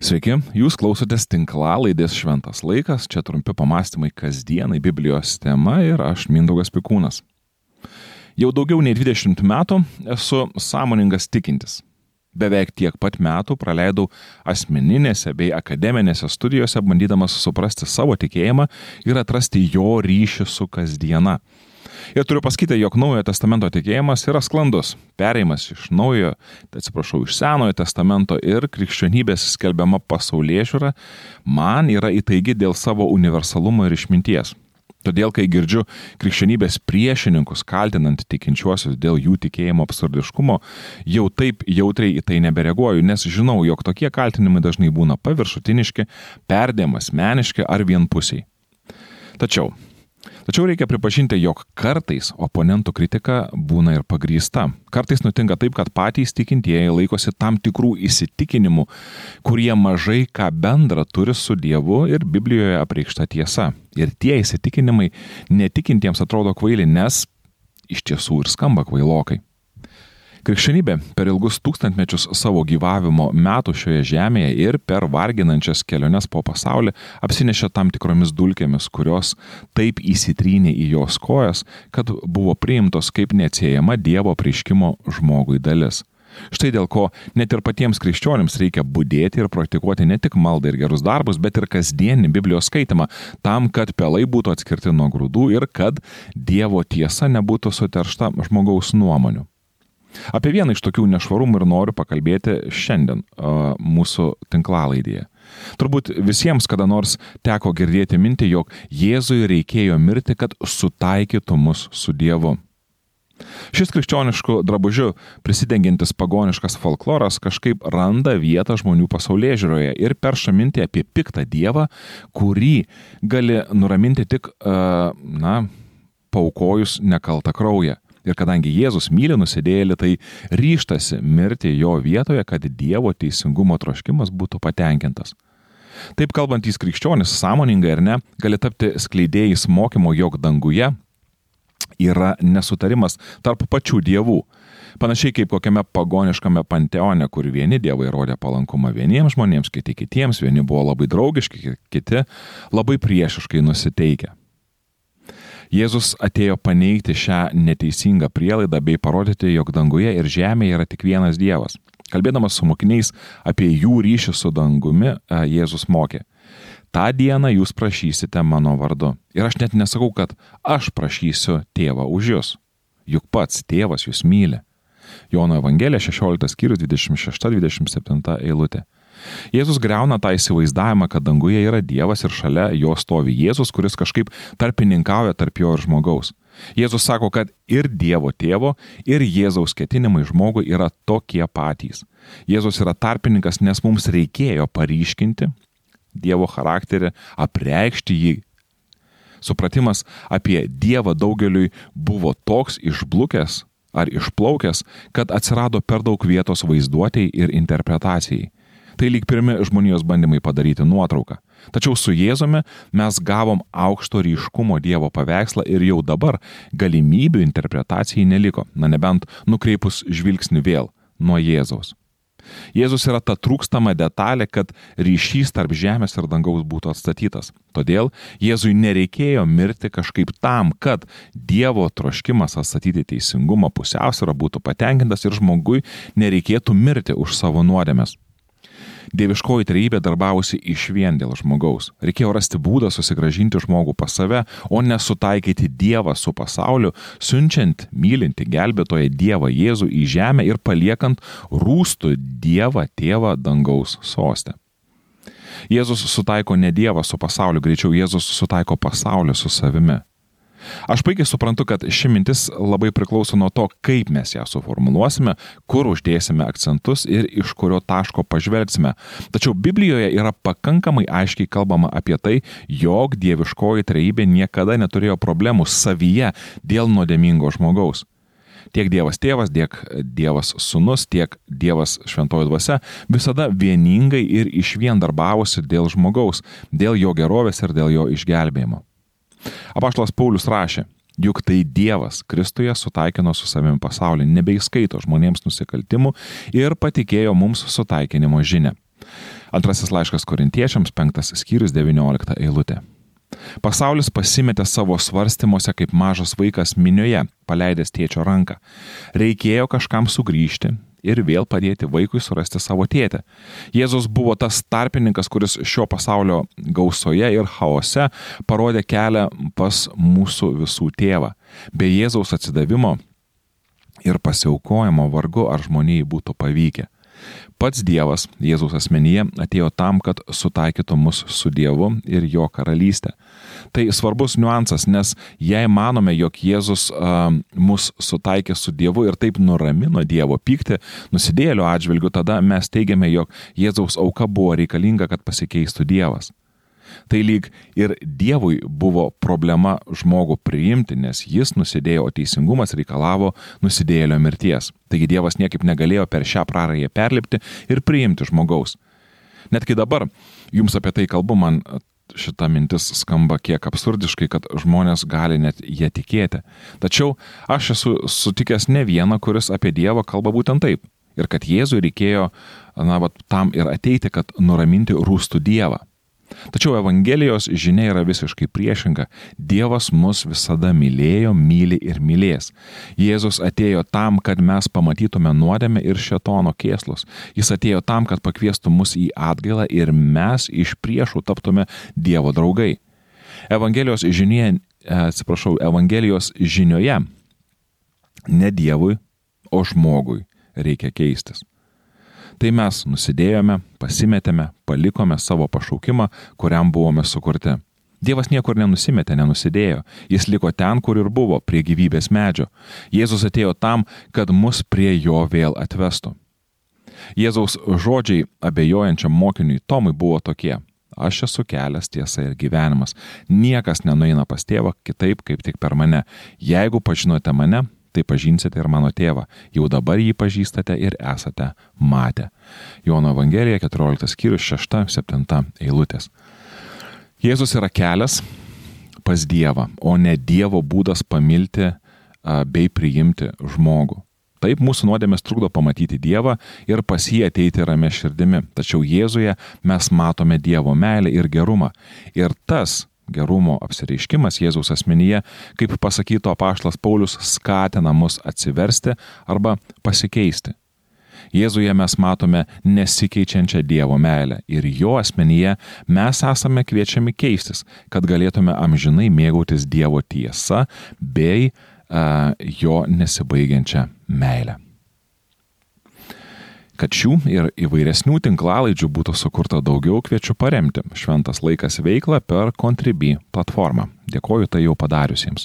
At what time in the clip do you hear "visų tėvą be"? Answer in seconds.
320.62-321.90